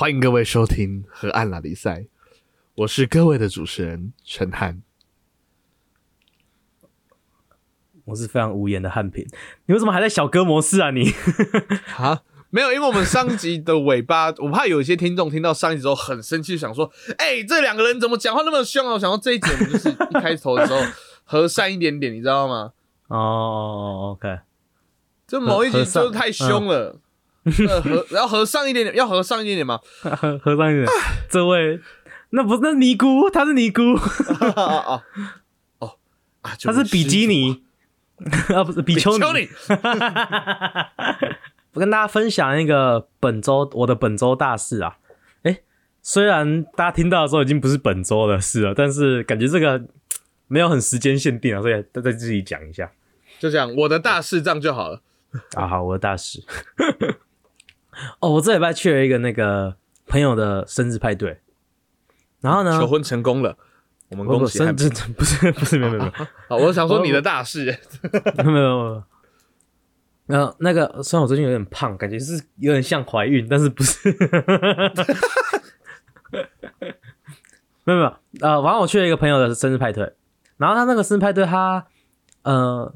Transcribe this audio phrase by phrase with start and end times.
[0.00, 2.06] 欢迎各位收听河岸拉力赛，
[2.74, 4.80] 我是各位的主持人陈汉。
[8.06, 9.26] 我是非常无言的汉平，
[9.66, 11.12] 你为什么还在小哥模式啊你？
[11.98, 18.94] 啊，没有，因为我们上集的尾巴，我怕有一些听众听到上一集之后很生气，想说，哎、这两个人怎么讲话那么凶啊？
[18.94, 20.80] 我想到这一集我们就是一开头的时候
[21.24, 22.72] 和善一点点，你知道吗？
[23.08, 24.38] 哦，OK，
[25.26, 26.98] 就某一集就是太凶了，
[28.10, 29.80] 要合上一点点，要合上一点点吗？
[30.02, 30.86] 喝喝上一点，
[31.28, 31.80] 这位
[32.30, 33.96] 那不是那尼姑，她是尼姑，
[36.42, 37.62] 她 是比基尼，
[38.54, 39.48] 啊不是比丘尼。
[41.72, 44.96] 我跟大家分享一个本周我的本周大事啊，
[45.44, 45.62] 诶，
[46.02, 49.80] 虽然大家听到的时候已经不是本周的事了，但是感觉这个
[50.48, 52.90] 没有很时间限定啊，所以再再自己讲一下。
[53.38, 55.00] 就这样，我的大事这样就好了。
[55.54, 56.42] 啊，好，我的大事。
[58.20, 61.40] 哦，我这礼拜去了一个那个朋友的生日派对，
[62.40, 63.56] 然后呢，求婚成功了，
[64.08, 64.90] 我们不不生恭喜汉平。
[64.90, 67.64] 这不是 不是没有没有没有 好，我想说你的大事，
[68.38, 69.02] 没有没有没有。
[70.26, 74.08] 然后那个虽然我最近有点胖，感觉是有点像怀孕，但是不是。
[77.82, 80.12] 没有没有，呃，反正我去了一个朋友的生日派对，
[80.58, 81.84] 然后他那个生日派对他，
[82.42, 82.94] 呃，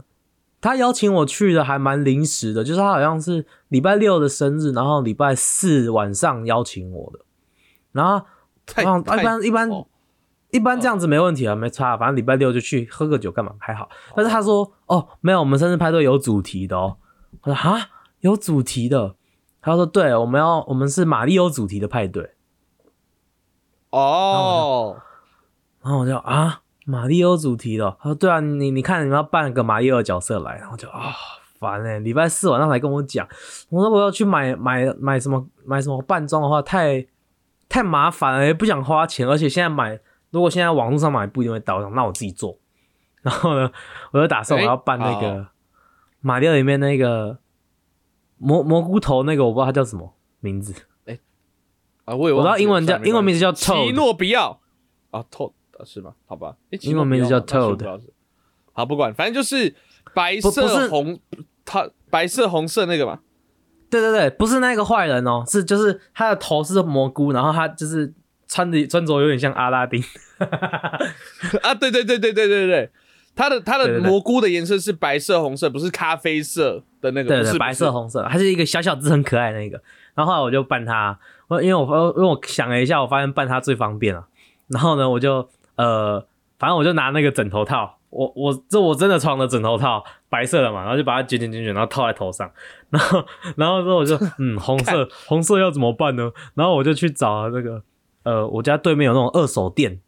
[0.65, 7.21] 他邀请我去的还蛮临时的，就是他好像是礼拜六的生日，然后礼拜四晚上邀请我的，
[7.93, 8.25] 然后
[8.75, 9.87] 一般一般哦
[10.51, 13.91] 一般这样子没问题啊，没差，反正礼拜六就去喝个酒干嘛还好。
[14.17, 16.97] 但是他说哦，没有，我们生日派对有主题的哦。
[17.43, 17.91] 我说哈，
[18.21, 19.17] 有主题的。
[19.61, 22.35] 他说对，我们要我们是马里奥主题的派对。
[23.91, 24.97] 哦，
[25.83, 27.87] 然后我就啊，马里奥主题的。
[27.87, 27.97] 哦。
[28.01, 31.13] 他说对啊，你你看你们要扮个马里奥角色来，然后就啊
[31.59, 33.27] 烦哎、礼拜四晚上才跟我讲，
[33.71, 37.07] 我说我要去买买买什么买什么扮装的话，太
[37.69, 39.99] 太麻烦了，也不想花钱，而且现在买
[40.31, 42.59] 如果现在网络上买不一定会到，那我自己做。
[43.23, 43.71] 然后呢，
[44.13, 45.47] 我就打算我要扮那哎个
[46.21, 47.39] 马里奥里面那个
[48.37, 50.75] 蘑蘑菇头那个，我不知道它叫什么名字，
[52.05, 54.61] 啊，我也我知道英文叫英文名字叫奇诺比奥。
[55.11, 55.51] 啊，Toad。
[55.51, 55.53] 啊
[55.85, 56.15] 是吗？
[56.27, 58.01] 好吧，英文名字叫 Toad
[58.73, 59.75] 好，不管，反正就是
[60.13, 61.19] 白色红，
[61.65, 63.21] 他白色红色那个嘛。
[63.91, 68.13] 对对对，不是那个坏人哦，是就是他的头是蘑菇，然后他就是
[68.49, 70.03] 穿的穿着有点像阿拉丁，
[71.63, 72.91] 啊，对对对对对对对，
[73.37, 77.93] 他的它对对对的蘑菇的颜色是白色红色，不是咖啡色的那个，对对，白色。
[77.93, 79.81] 红色，它是一个小小只很可爱的那个。
[80.15, 84.27] 然后后来我就扮他，我因为我发因为我想了一下，我发现扮他最方便了。
[84.69, 86.27] 然后呢，我就呃，
[86.59, 92.51] 反正我就拿那个枕头套，我我这我真的床的枕头套，白色的嘛，然后就把它卷卷卷卷，然后套在头上。
[92.91, 93.25] 然后
[93.57, 96.31] 然后之后我就嗯，红色红色要怎么办呢？
[96.55, 97.83] 然后我就去找那个
[98.23, 100.01] 呃，我家对面有那种二手店，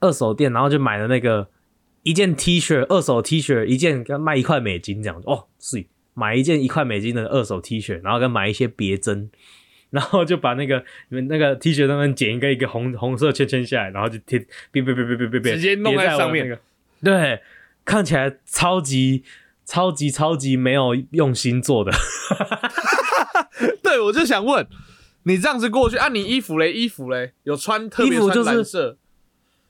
[0.00, 1.48] 二手店，然后就买了那个
[2.02, 9.30] 一件 T 恤，二手 T 恤一件卖一块美金这样子哦，是买一件一块美金的二手 T 恤，然后跟买一些别针，
[9.92, 14.38] 然后就把那个你们那个 T 恤上面剪一个一个红红色圈圈下来，然后就贴
[14.70, 16.60] 别别别别别别别，直接弄在上面那个，
[17.04, 17.40] 对，
[17.84, 19.22] 看起来超级
[19.64, 21.92] 超级超级没有用心做的，
[23.82, 24.66] 对，我就想问，
[25.24, 26.08] 你这样子过去啊？
[26.08, 26.72] 你衣服嘞？
[26.72, 27.32] 衣服嘞？
[27.44, 28.96] 有穿特别穿衣服就是蓝色？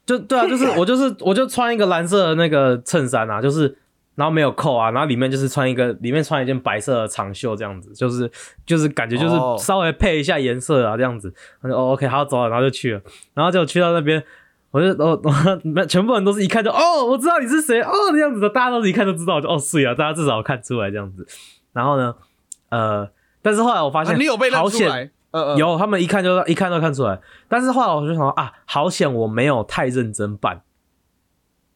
[0.06, 3.76] 就对啊，就是我就是我就穿一个蓝色的那个衬衫啊，就是
[4.14, 8.30] 然后没有扣啊，然后里面就是穿一个里面穿一件白色的长袖这样子，就是
[8.66, 13.00] 就是感觉就是哦稍微配一下颜色啊这样子，我就哦 OK 好走了，然后就去了，
[13.34, 14.22] 然后就去到那边。
[14.70, 21.26] 我就哦，哦 全部人都是一看就哦，我知道你是谁哦，这样子的，大家都是一看就知道，就哦是啊，大家至少看出来这样子。
[21.74, 22.14] 然后呢，
[22.70, 23.06] 呃，
[23.42, 25.10] 但是后来我发啊，现、你有被认出来？
[25.32, 27.20] 嗯嗯，有，他们一看就一看就看出来。
[27.48, 30.62] 但是后来我就想说啊，好险我没有太认真办，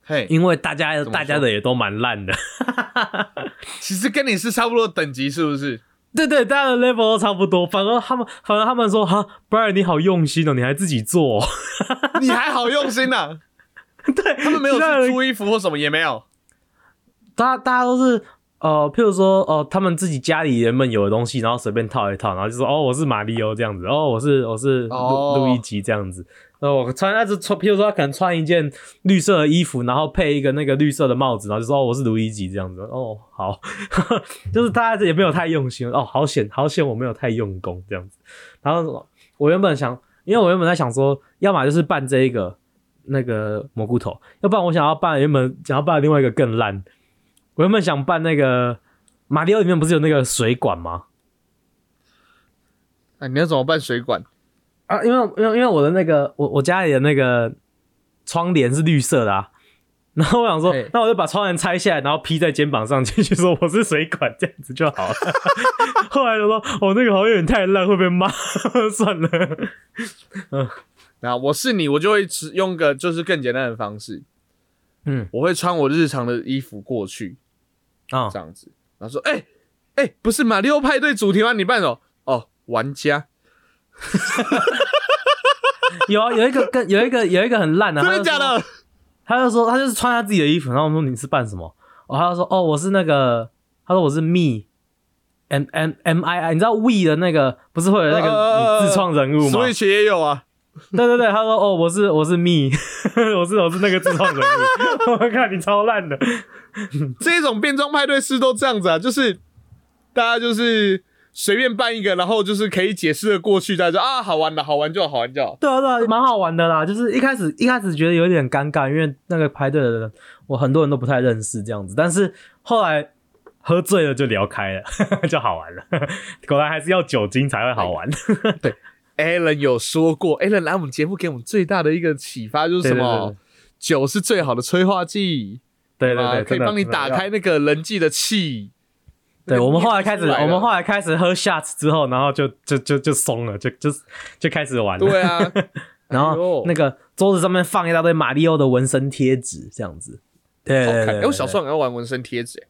[0.06, 2.33] 嘿，因为大家大家的也都蛮烂的。
[3.81, 5.81] 其实跟你是差不多等级，是不是？
[6.14, 7.67] 对对，大家的 level 都差不多。
[7.67, 11.49] 反而他们，反而他们说哈，Brian 你好用心哦，你还自己做、哦。
[12.23, 13.38] 你还好用心呐、
[14.14, 16.23] 对他们没有去租衣服或什么，也没有。
[17.35, 18.25] 大家大家都是
[18.58, 26.26] 呃，譬如说哦、他们自己家里人们有的东西，然后随便套一套，然后就说哦，我是马里奥这样子，哦，我是我是路易吉这样子。
[26.58, 28.73] 呃，我穿那是穿，譬如说他可能穿一件
[29.03, 32.81] 绿色的衣服，然后配一个那个绿色的帽子，然后就说哦，我是路易吉这样子。
[32.81, 33.61] 哦，好，
[34.50, 38.19] 就是大家也没有太用心哦，好险好险我没有太用功这样子。
[38.62, 39.06] 然后
[39.37, 42.56] 我原本想，因为我原本在想说，要么就是扮这一个
[43.05, 46.82] 那个蘑菇头，要不然我想要扮原本想要扮另外一个更烂。
[47.56, 48.79] 我原本想办那个
[49.29, 51.05] 马里奥里面不是有那个水管吗？
[53.19, 54.23] 啊，你要怎么办水管？
[54.87, 57.53] 啊，因为因为因为我的那个我我家里的那个
[58.25, 59.50] 窗帘是绿色的啊，
[60.14, 65.14] 然后我想说嘿，那我就把窗帘拆下来，然后披在肩膀上，继续说我是水管，这样子就好了。
[66.11, 68.29] 后来就说，哦，那个好像有点太烂，会被骂，
[68.94, 69.29] 算了。
[70.50, 70.69] 嗯
[71.20, 74.23] 那我是你，我就会只用个就是更简单的方式，
[75.06, 77.38] 嗯我会穿我日常的衣服过去，
[78.11, 79.44] 啊、这样子，然后说，哎、
[79.97, 81.53] 哎、不是马里奥派对主题吗？
[81.53, 82.00] 你扮什么？
[82.25, 83.26] 哦，玩家，
[86.08, 88.62] 有啊，有一个跟有一个有一个很烂的，真他就说的假的？
[89.25, 91.75] 他就说他就是穿他自己的衣服，然后我说你是扮什么？
[92.06, 93.50] 哦，他就说哦我是那个，
[93.87, 94.67] 他说我是 me。
[95.49, 100.43] M M M I I，你知道 We 的那个不是会有那个自创人物吗？Switch 也有啊。
[100.91, 102.69] 对对对，他说哦我是我是 me，
[103.38, 104.50] 我是我是那个自创人物。
[105.12, 106.19] 我看你超烂的，
[107.20, 109.38] 这种变装派对是都这样子啊，就是
[110.12, 111.02] 大家就是
[111.32, 115.56] 随便办一个，然后就是可以解释的过去，大家就啊好玩的，好玩就好，好玩就好。
[115.61, 116.87] 对啊对啊，蛮好玩的啦。
[116.87, 120.12] 就是一开始一开始觉得有点尴尬，因为那个排队的人
[120.46, 122.32] 我很多人都不太认识这样子，但是
[122.62, 123.11] 后来
[123.61, 124.82] 喝醉了就聊开了，
[125.29, 125.82] 就好玩了。
[126.46, 128.08] 果然还是要酒精才会好玩。
[129.17, 133.31] Alan 有说过，Alan 来我们节目给我们最大的一个启发就是什对对么？
[133.31, 133.37] 对
[133.79, 135.66] 酒是最好的催化剂，啊
[135.98, 138.70] 对对对，可以帮你打开那个人际的气。
[139.46, 143.90] 对，我们后来开始，我们后来开始喝 shots 之后，然后就就就就松了，就就
[144.38, 145.06] 就开始玩了。
[145.08, 145.38] 对啊，
[146.08, 150.20] 然后那个桌子上面放一大堆马里奥的纹身贴纸，这样子。
[150.64, 152.66] 对哎，我小时候很爱玩纹身贴纸，哎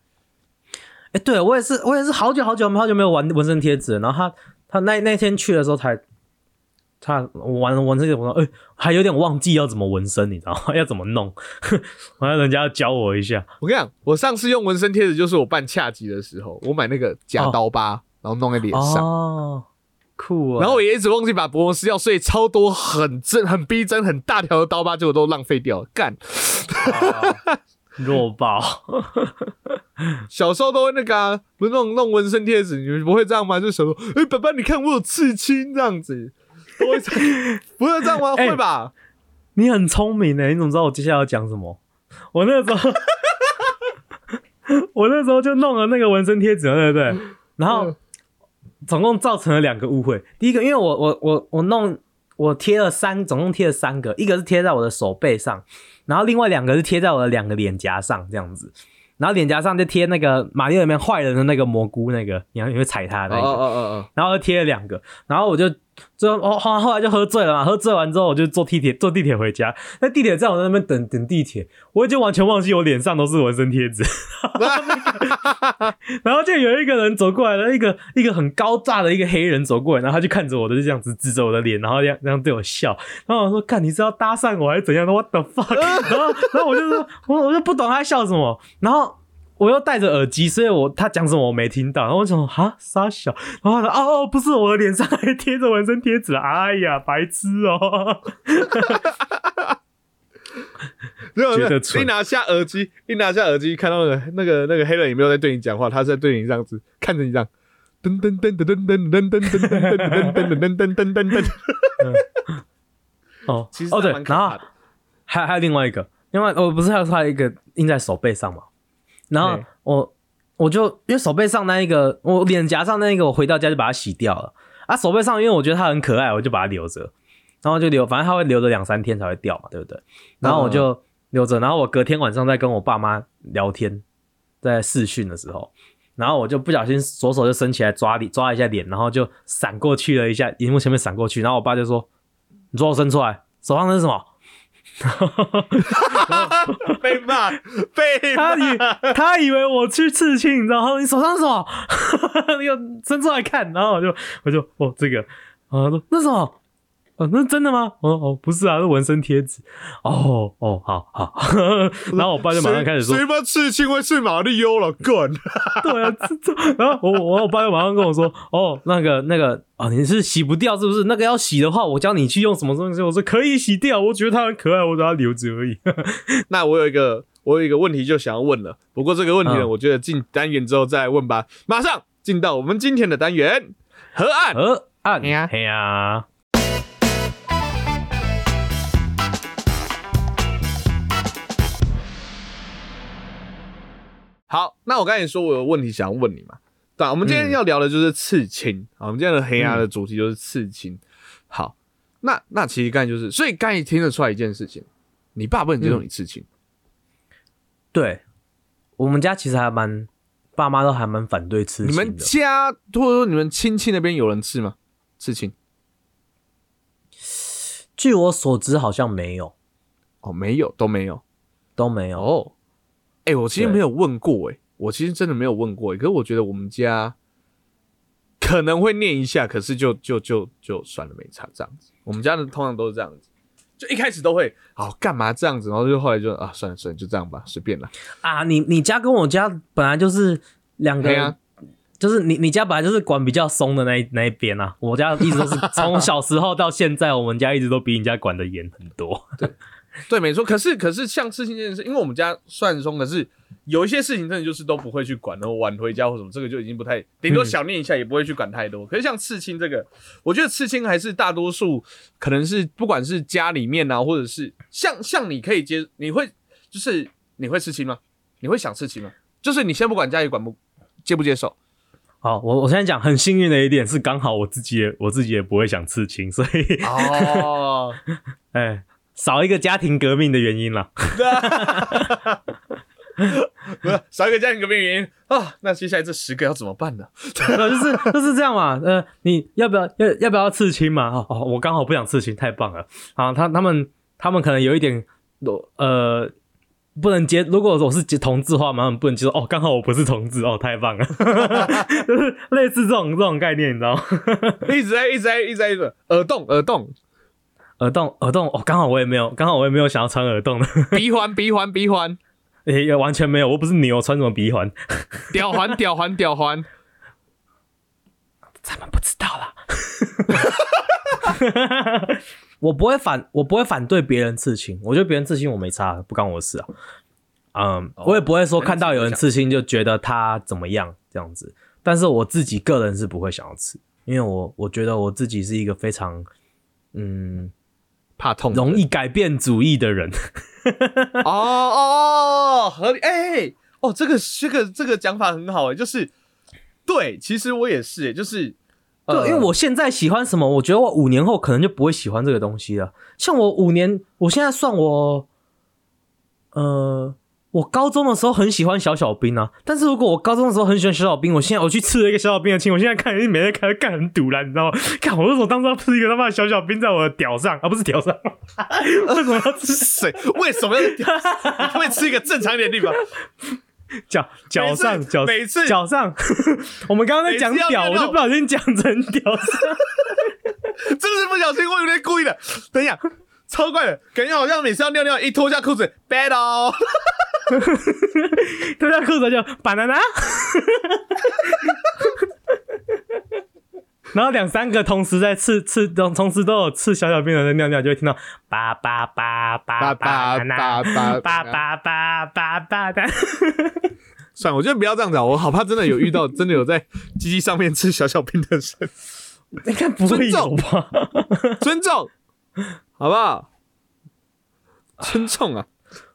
[1.13, 4.01] 哎、对我也是，我也是好久好久好久没有玩纹身贴纸了。
[4.01, 4.35] 然后他
[4.69, 5.99] 他那那天去的时候才，
[7.07, 10.75] 他玩纹身贴纸，我说哎、还有点忘记要怎么纹身，你知道吗？
[10.75, 11.33] 要怎么弄？
[12.19, 13.47] 完了人家要教我一下。
[13.61, 19.05] 我跟你讲，我上次用纹身贴纸就是我办恰吉的时候，我买那个假刀疤，然后弄在脸上。
[19.05, 19.63] 哦，
[20.17, 20.61] 酷啊！
[20.61, 25.89] 然后我也一直忘记把薄膜撕掉，所以超多很真、很逼真、很大条的刀疤，结果都浪费掉了。
[25.95, 26.17] 干，
[27.95, 28.61] 弱爆。
[30.29, 33.61] 小时候都会那个啊，不是弄弄纹身贴纸，你们不会这样吗？
[33.61, 36.33] 就小时候，哎、爸爸你看我有刺青这样子，
[36.79, 36.99] 都会
[37.79, 38.35] 不会这样吗？
[38.37, 38.93] 哎会吧？
[39.55, 41.79] 你很聪明呢，你怎么知道我接下来要讲什么？
[42.33, 42.91] 我那时候，
[44.95, 47.17] 我那时候就弄了那个纹身贴纸，对不对？
[47.57, 47.97] 然后嗯
[48.87, 50.23] 总共造成了两个误会。
[50.39, 51.99] 第一个，因为我我我我弄
[52.37, 55.65] 我贴了三，总共贴了三个，一个是贴在我的手背上，
[56.05, 58.73] 然后另外两个是贴在我的两个脸颊上，这样子。
[59.17, 64.05] 然后脸颊上就贴那个马里奥里面坏人的那个蘑菇，那个你要你会踩它那个。
[64.13, 65.65] 然后贴了两个，然后我就
[66.17, 74.03] 最后后后后来就喝醉了嘛，喝醉完之后我就坐地铁坐地铁回家，那地铁站我在那边等等地铁，我已经完全忘记我脸上都是纹身贴纸，
[76.25, 82.97] 然后就有一个人走过来了，一个一个很高大的一个黑人走过来，然后他就看着我的就这样子指着我的脸，然后这样这样对我笑，
[83.27, 85.75] 然后我说看你是要搭讪我还是怎样的？What the fuck？
[86.11, 89.17] 然后然后我就说我我就不懂他在笑什么，然后。
[89.59, 92.03] 我又戴着耳机，所以我他讲什么我没听到。
[92.03, 98.23] 然后我想说哈傻小，然后他说哦哦，不是我的脸上还贴着纹身贴纸，哎呀，白痴哦。
[101.35, 107.47] 没有，没有觉得蠢一拿下耳机，一拿下耳机，看到那个那个那个黑人也没有在对你讲话，他是在对你这样子看着你这样，
[108.03, 109.97] 噔噔噔噔噔噔噔噔噔噔
[110.33, 111.45] 噔噔噔噔噔噔噔。
[113.47, 114.59] 哦其实哦对，然后。
[115.29, 118.63] 还还有另外一个，另外我不是还有还有一个印在手背上嘛？
[119.29, 120.15] 然后我
[120.57, 124.53] 我就因为手背上那一个，我脸颊上那一个，我回到家就把它洗掉了。
[124.87, 127.13] 啊，手背上因为我觉得它很可爱，我就把它留着，
[127.61, 130.01] 然后就留，反正它会留着两三天才会掉嘛，对不对？
[130.39, 134.03] 然后我就留着，然后我隔天晚上在跟我爸妈聊天，
[134.61, 135.73] 在视讯的时候，
[136.15, 142.09] 然后我就不小心左手就伸起来抓脸抓一下脸，然后就闪过去了一下，荧幕前面闪过去，然后我爸就说
[142.71, 144.25] ：“你左手伸出来，手上那是什么？”
[147.03, 147.51] 被骂，
[147.95, 148.79] 被他以
[149.15, 150.99] 他以为我去刺青，你知道吗？
[151.01, 151.67] 你手上什么？
[152.49, 155.17] 那个伸出来看，然后我就我就哦这个，
[155.71, 156.55] 然后他说那什么？
[157.17, 157.93] 哦，那真的吗？
[158.01, 159.63] 哦哦，不是啊，是纹身贴纸。
[160.03, 161.33] 哦哦，好好。
[162.13, 164.93] 然后我爸就马上开始说谁，妈刺青会刺马里欧了？
[164.93, 165.33] 滚！
[165.83, 166.15] 对啊。
[166.79, 171.05] 然后我我我爸就马上跟我说，哦，那个那个哦，你是洗不掉是不是？
[171.05, 173.01] 那个要洗的话，我教你去用什么东西。
[173.01, 175.79] 我说可以洗掉，我觉得它很可爱，我把它留着而已。
[176.49, 178.77] 那我有一个，我有一个问题就想要问了。
[178.93, 181.47] 不过这个问题呢，嗯我觉得进单元之后再问吧。
[181.67, 183.71] 马上进到我们今天的单元
[184.13, 184.55] 河岸。
[184.55, 185.63] 河岸，嘿呀嘿
[194.47, 196.59] 好，那我刚才说我有问题想要问你嘛？
[196.97, 198.87] 对啊，我们今天嗯要聊的就是刺青。
[198.99, 200.99] 啊，我们今天的黑鸭的主题就是刺青。
[201.49, 201.77] 好，
[202.21, 204.85] 那那其实刚才就是，所以刚才听得出来一件事情，
[205.35, 206.45] 你爸不能接受你刺青，
[207.93, 208.23] 对，
[208.97, 210.09] 我们家其实还蛮，
[210.55, 212.17] 爸妈都还蛮反对刺青你们。
[212.17, 214.77] 家或者说你们亲戚那边有人刺吗？
[215.19, 215.53] 刺青？
[217.97, 219.55] 据我所知，好像没有，
[220.21, 221.23] 哦，没有，都没有。
[221.75, 222.19] 都没有。
[222.19, 222.53] 哦，
[223.27, 227.15] 哎、我其实没有问过、哎，我其实真的没有问过、哎，可是我觉得我们家
[228.41, 231.93] 可能会念一下，可是就就就就算了，没差这样子。
[232.05, 233.29] 我们家的通常都是这样子，
[233.77, 237.91] 就一开始都会好干嘛这样子，然后就后来就啊算了算了，就这样吧，随便啦。
[238.21, 240.41] 啊，你你家跟我家本来就是
[240.77, 241.37] 两个对啊
[241.99, 249.27] 就是你你家本来就是管比较松的那一那一边啊，我家一直都是 从小时候到现在，我们家一直都比你家管的严很多。
[249.39, 249.51] 对，
[250.21, 250.45] 没错。
[250.45, 253.27] 可是可是像刺青这件事，因为我们家算松，可是
[253.65, 258.87] 有一些事情真的就是都不会去管，然后晚回家或什么，这个就已经不太，顶多想念一下，也不会去管太多。
[258.87, 259.87] 可是像刺青这个，
[260.23, 261.83] 我觉得刺青还是大多数
[262.19, 266.31] 可能是不管是家里面啊，或者是像像你可以接，你会
[266.71, 267.99] 就是你会刺青吗？
[268.41, 269.11] 你会想刺青吗？
[269.41, 270.57] 就是你先不管家里管不
[271.05, 271.57] 接不接受，
[272.19, 277.95] 好，我我现在讲很幸运的一点是，刚好我自己也我自己也不会想刺青，所以哦，
[278.51, 278.83] 哎，
[279.17, 280.91] 少一个家庭革命的原因了。
[283.81, 287.07] 不是少一个家庭革命原因啊，那接下来这十个要怎么办呢？
[287.33, 288.79] 就是就是这样嘛。
[288.85, 291.09] 呃，你要不要要要不要刺青嘛？
[291.09, 292.87] 哦哦，我刚好不想刺青，太棒了。
[293.15, 295.03] 啊，他他们他们可能有一点
[295.77, 296.31] 呃
[297.01, 299.31] 不能接，如果我是接同志的话，他们不能接受。
[299.31, 301.05] 哦，刚好我不是同志，哦，太棒了，
[302.07, 304.03] 就是类似这种这种概念，你知道吗？
[304.69, 306.91] 一直在一直在一直在一直耳洞耳洞
[307.79, 310.67] 耳洞耳洞，哦，刚好我也没有，刚好我也没有想要穿耳洞的，
[310.97, 312.19] 鼻环鼻环鼻环。
[312.65, 314.73] 也也完全没有，我不是牛，穿什么鼻环？
[315.33, 316.65] 吊环，吊环，吊环，
[318.61, 319.55] 咱们不知道啦。
[322.59, 326.67] 我不会反，我不会反对别人刺青，我觉得别人刺青我没差，不关我的事啊。
[327.53, 336.25] 嗯，哦我也不会说看到有人刺青就觉得他怎么样这样子，但是我自己个人是不会想要刺，因为我我觉得我自己是一个非常
[336.95, 337.51] 嗯
[338.19, 340.11] 怕痛容易改变主意的人。
[341.25, 346.11] 哦哦哦，合理哎、哦，这个这个这个讲法很好哎，就是
[346.85, 348.55] 对，其实我也是哎，就是
[349.07, 352.93] 对，呃因为我现在喜欢什么，我觉得我五年后可能就不会喜欢这个东西了。
[353.17, 355.29] 像我五年，我现在算我，
[356.51, 356.96] 呃，
[357.57, 364.79] 我高中的时候很喜欢小小兵啊，但是如果我高中的时候很喜欢小小兵，我现在我去吃了一个小小兵的亲，我现在看每天看干很堵了，你知道吗？
[365.01, 368.15] 看我为什么当初要刺一个他妈的小小兵在我的屌上，啊不是屌上，
[369.09, 371.07] 为什么要吃水为什么要屌？
[371.59, 372.93] 你可不可以吃一个正常一点的地方？
[374.09, 376.13] 脚脚上脚每次脚上？
[376.91, 379.61] 我们刚刚在讲屌，我就不小心讲成屌上。
[380.89, 382.37] 真的是不小心，我有点故意的。
[382.73, 382.99] 等一下，
[383.49, 386.75] 超怪的，感觉好像每次要尿尿，一脱下裤子，bad 哦。
[388.79, 389.97] 脱下裤子就 banana，
[394.13, 398.17] 然后两三个同时在吃吃，同同时都有吃小小兵的在尿尿，就会听到
[398.49, 403.03] 叭叭叭叭叭叭叭叭叭叭叭的。
[404.35, 406.87] 算了，我觉得不要这样子，我好怕真的有遇到真的有在
[407.19, 408.91] 鸡鸡上面吃小小兵的人，
[409.67, 410.89] 应该不会有吧？
[411.61, 412.11] 尊重，
[412.99, 413.51] 好不好？
[415.01, 415.67] 尊重啊，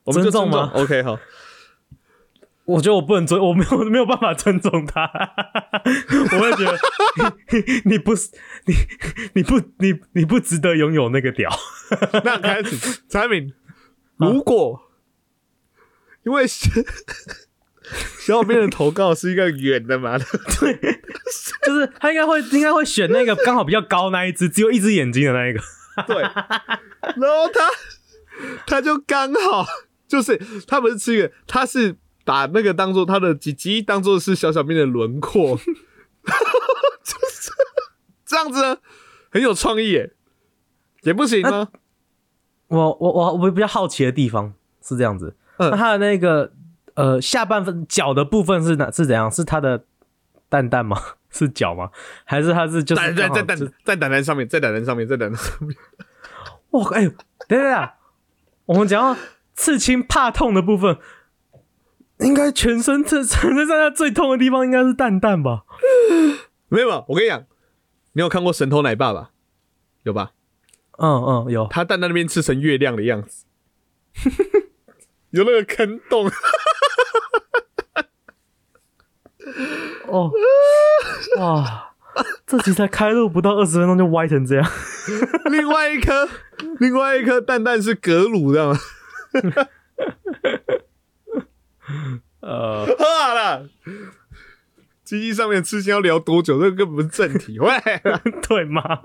[0.03, 1.19] 我们就尊重吗尊？OK，好。
[2.65, 5.01] 我觉得我不能尊，我没有没有办法尊重他，
[6.31, 6.79] 我会觉得
[7.51, 8.29] 你 你不是
[8.65, 8.73] 你
[9.33, 11.49] 你不你你不值得拥有那个屌。
[12.23, 13.53] 那开始，产品，
[14.17, 14.79] 如果
[16.23, 16.69] 因为小
[18.19, 20.73] 小兵的投稿是一个圆的嘛，对
[21.63, 25.59] 就是他应该会应该会选那个刚好比较高那一只，只有一只眼睛的那一个。
[26.07, 27.69] 对，然后他
[28.67, 29.65] 他就刚好
[30.11, 30.37] 就是
[30.67, 35.55] 他不是吃一个，他是把那个当做他的鸡鸡当做是小小兵的轮廓，
[37.03, 37.51] 就是
[38.25, 38.77] 这样子呢，
[39.31, 40.11] 很有创意耶，
[41.03, 41.69] 也不行吗？
[42.67, 46.51] 我我我我比较好奇的地方是这样子，嗯那他的那个
[46.95, 49.31] 呃下半分脚的部分是哪是怎样？
[49.31, 49.85] 是他的
[50.49, 51.01] 蛋蛋吗？
[51.31, 51.89] 是脚吗？
[52.25, 53.35] 还是他是就是在在在刚好
[53.85, 55.77] 在蛋蛋上面，在蛋蛋上面，在蛋蛋上面，
[56.71, 57.07] 哇哎、
[57.47, 57.89] 等等等，
[58.65, 59.19] 我们讲到
[59.61, 60.97] 刺青怕痛的部分，
[62.17, 65.65] 应该全身这全身上下最痛的地方应该是蛋蛋吧？
[66.67, 67.45] 没有我跟你讲，
[68.13, 69.29] 你有看过《神偷奶爸》吧？
[70.01, 70.31] 有吧？
[70.97, 73.45] 嗯嗯，有他蛋蛋那边吃成月亮的样子，
[75.29, 76.27] 有那个坑洞。
[80.07, 80.31] 哦，
[81.37, 81.93] 哇，
[82.47, 84.67] 这集才开录不到二十分钟就歪成这样。
[85.51, 86.27] 另外一颗，
[86.79, 88.79] 另外一颗蛋蛋是格鲁，知道吗？
[92.41, 93.67] 呃，喝好了。
[95.03, 96.59] 鸡鸡上面刺青要聊多久？
[96.61, 97.59] 这个根本不是正题。
[97.59, 97.69] 喂，
[98.47, 98.81] 对吗？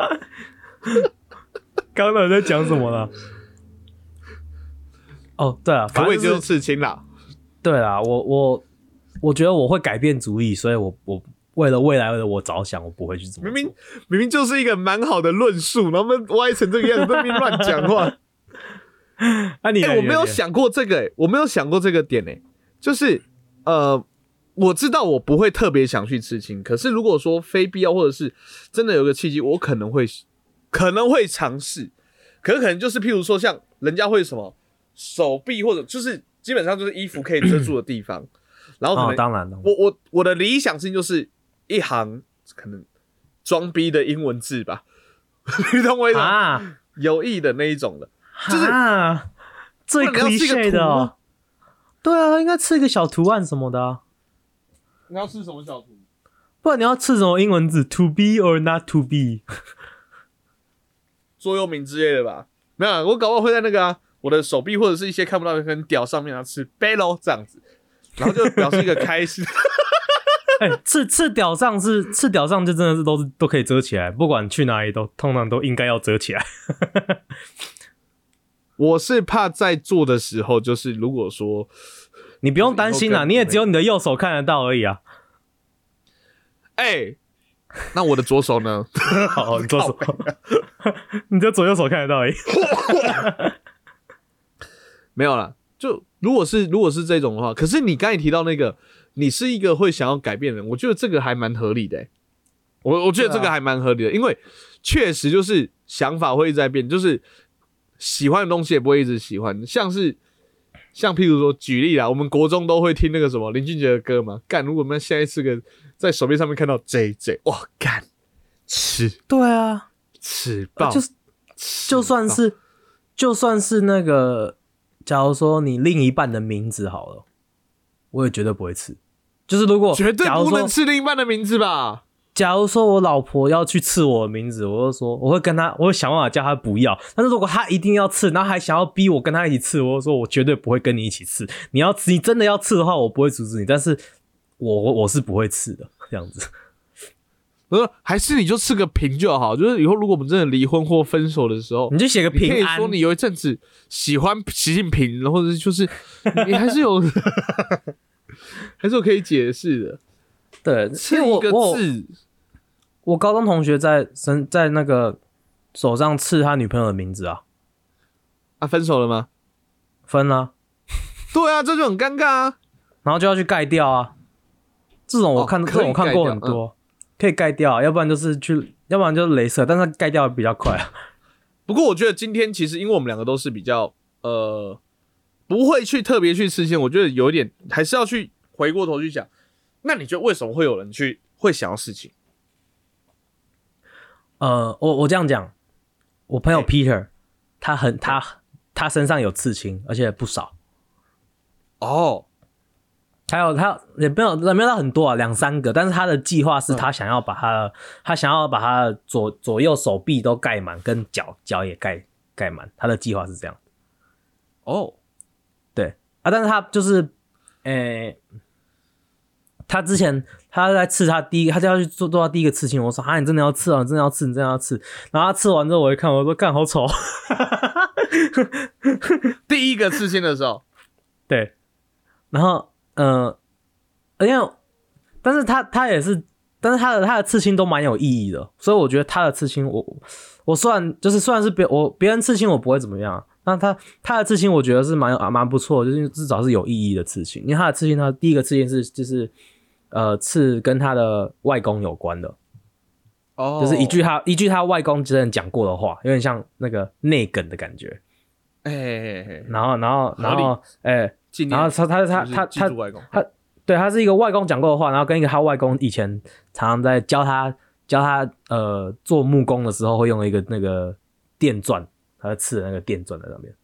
[1.92, 3.11] 刚刚在讲什么了？
[5.37, 7.02] 哦，对啊，反正就是刺青啦？
[7.62, 8.64] 对啦，我我
[9.21, 11.23] 我觉得我会改变主意，所以我我
[11.54, 13.42] 为了未来的我着想，我不会去做。
[13.42, 13.64] 明明
[14.09, 18.16] 明明就是一个蛮好的论述，然后歪成这个样子，在那边乱讲话。
[19.62, 22.40] 啊你呢，哎、我没有想过这个、哎，我没有想过这个点、哎，
[22.80, 23.23] 就是
[23.64, 24.04] 呃，
[24.54, 28.32] 我知道我不会特别想去刺青，可是如果说非必要，或者是
[28.70, 30.06] 真的有个契机，我可能会
[30.70, 31.90] 可能会尝试，
[32.42, 34.54] 可是可能就是譬如说像人家会什么
[34.94, 38.26] 手臂或者就是基本上就是衣服可以遮住的地方，
[38.78, 39.49] 然后可哦，能当然。
[39.50, 41.28] 了，我我我的理想性就是
[41.66, 42.23] 一行
[42.54, 42.85] 可能
[43.42, 44.85] 装逼的英文字吧，
[45.75, 46.25] 你懂我意思吗？
[46.25, 48.08] 啊，有意的那一种的，
[48.50, 49.31] 就是啊，
[49.87, 51.14] 最不然你要是一个 cliche 的哦吗。
[52.02, 54.00] 对啊，应该刺一个小图案什么的啊，
[55.09, 55.88] 你要吃什么小图？
[56.62, 59.43] 不然你要刺什么英文字？To be or not to be？
[61.38, 62.47] 座右铭之类的吧？
[62.76, 67.62] 没有啊，我搞不好会在那个啊，我的手臂或者是一些看不到的跟屌上面啊吃 b e l 这样子，
[68.16, 69.45] 然后就表示一个开心。
[70.59, 76.45] 哎、刺刺屌上是刺屌上，就真的是都是都可以遮起来，不管去哪里都通常都应该要遮起来。
[78.76, 81.68] 我是怕在做的时候，就是如果说，
[82.40, 85.00] 你不用担心啦，你也只有你的右手看得到而已啊。
[86.76, 87.16] 哎、
[87.95, 88.87] 那我的左手呢？
[89.30, 89.99] 好， 你左手，
[91.28, 92.35] 你的左右手看得到而已。
[95.14, 98.76] 没有啦，就如果是如果是这种的话，可是你刚才提到那个，
[99.14, 102.11] 你是一个会想要改变的人，我觉得这个还蛮合理的、欸。
[102.83, 104.38] 我我觉得这个还蛮合理的，因为
[104.81, 107.20] 确实就是想法会一直在变，就是
[107.98, 110.16] 喜欢的东西也不会一直喜欢，像是
[110.92, 115.61] 像譬如说举例啦，我们国中都会听那个什么林俊杰的歌嘛，干，如果我们现在是个
[115.96, 118.04] 在手臂上面看到 J J，哇，干，
[118.66, 119.11] 吃。
[119.28, 121.11] 对啊，吃爆，就是
[121.88, 122.56] 就算是
[123.14, 124.56] 就算是那个，
[125.04, 127.24] 假如说你另一半的名字好了，
[128.11, 128.96] 我也绝对不会吃。
[129.46, 132.06] 就是如果绝对不能吃另一半的名字吧？
[132.37, 136.96] 假如说我老婆要去刺我的名字，我就说我会跟她，我会想办法叫她不要。
[137.14, 141.49] 但是如果她一定要刺，然后还想要逼我跟她一起刺，我就说我绝对不会跟你一起刺。
[141.70, 143.99] 你要刺，你真的要刺的话，我不会阻止你，但是
[144.59, 146.46] 我我我是不会刺的，这样子。
[147.68, 155.88] 我说还是你就刺个平就好，就是以后如果我们真的离婚或分手的时候，你就写个你可以平安说，你有一阵子喜欢习近平，或者是就是
[156.46, 157.01] 你还是有，
[158.77, 159.99] 还是有可以解释的。
[160.62, 162.07] 对，吃因为我一个我字，
[163.07, 165.21] 我高中同学在身在那个
[165.75, 167.42] 手上刺他女朋友的名字啊，
[168.59, 169.29] 啊，分手了吗？
[170.05, 170.55] 分了、
[171.33, 172.59] 对啊，这就很尴尬啊。
[173.05, 174.14] 然后就要去盖掉啊。
[175.07, 176.77] 这种我哦看，这种我看过很多，
[177.16, 180.90] 可以盖掉，要不然就是去，要不然就是镭射，但是盖掉比较快啊。
[181.64, 184.81] 不过我觉得今天其实因为我们两个都是比较呃
[185.47, 189.25] 不会去特别去吃线，我觉得有一点还是要去回过头去想，
[189.83, 192.11] 那你觉得为什么会有人去会想要事情？
[194.38, 195.53] 呃，我我这样讲，
[196.27, 197.09] 我朋友 Peter，
[197.59, 198.22] 他很他
[198.75, 200.55] 他身上有刺青，而且不少。
[201.79, 202.27] 哦，
[203.29, 207.72] 还有他也没有也没有到很多啊，两三个，但是他的计划是他想要把他的、
[208.05, 213.57] 他想要把他的左左右手臂都盖满，跟脚脚也盖盖满，他的计划是这样。
[214.64, 214.94] 哦，
[215.75, 217.09] 对啊，但是他就是，
[217.62, 218.18] 诶、
[219.68, 224.81] 他之前他在刺他第一，他就要去做做他第一个刺青，我说啊，你真的要刺啊，你真的要刺，你真的要刺。
[225.11, 226.87] 然后他刺完之后，我一看，我说干好丑，
[229.48, 230.62] 第一个刺青的时候，
[231.26, 231.55] 对，
[232.31, 233.37] 然后呃，
[234.20, 234.50] 因为
[235.20, 236.22] 但是他他也是，
[236.61, 239.85] 但是他的他的刺青都蛮有意义的，所以我觉得他的刺青我
[240.44, 249.31] 我虽然就是虽然是别我别人刺青我不会怎么样，但他他的刺青我觉得是蛮有啊蛮不错的，就是至少是有意义的刺青，因为他的刺青他第一个刺青是就是
[249.90, 252.35] 呃刺跟他的外公有关的，
[253.37, 253.61] 哦。
[253.61, 258.01] 就是一句他一句他外公之前讲过的话，有点像那个内梗的感觉，
[258.62, 261.12] 哎然后然后然后哎。
[261.51, 262.68] 然后他他他他他
[263.11, 263.27] 他
[263.66, 266.09] 对，他是一个外公讲过的话，然后跟一个他外公以前
[266.55, 267.55] 常常在教他
[267.87, 270.96] 教他呃做木工的时候会用一个那个
[271.38, 271.87] 电钻，
[272.18, 273.55] 他在刺的那个电钻在上面，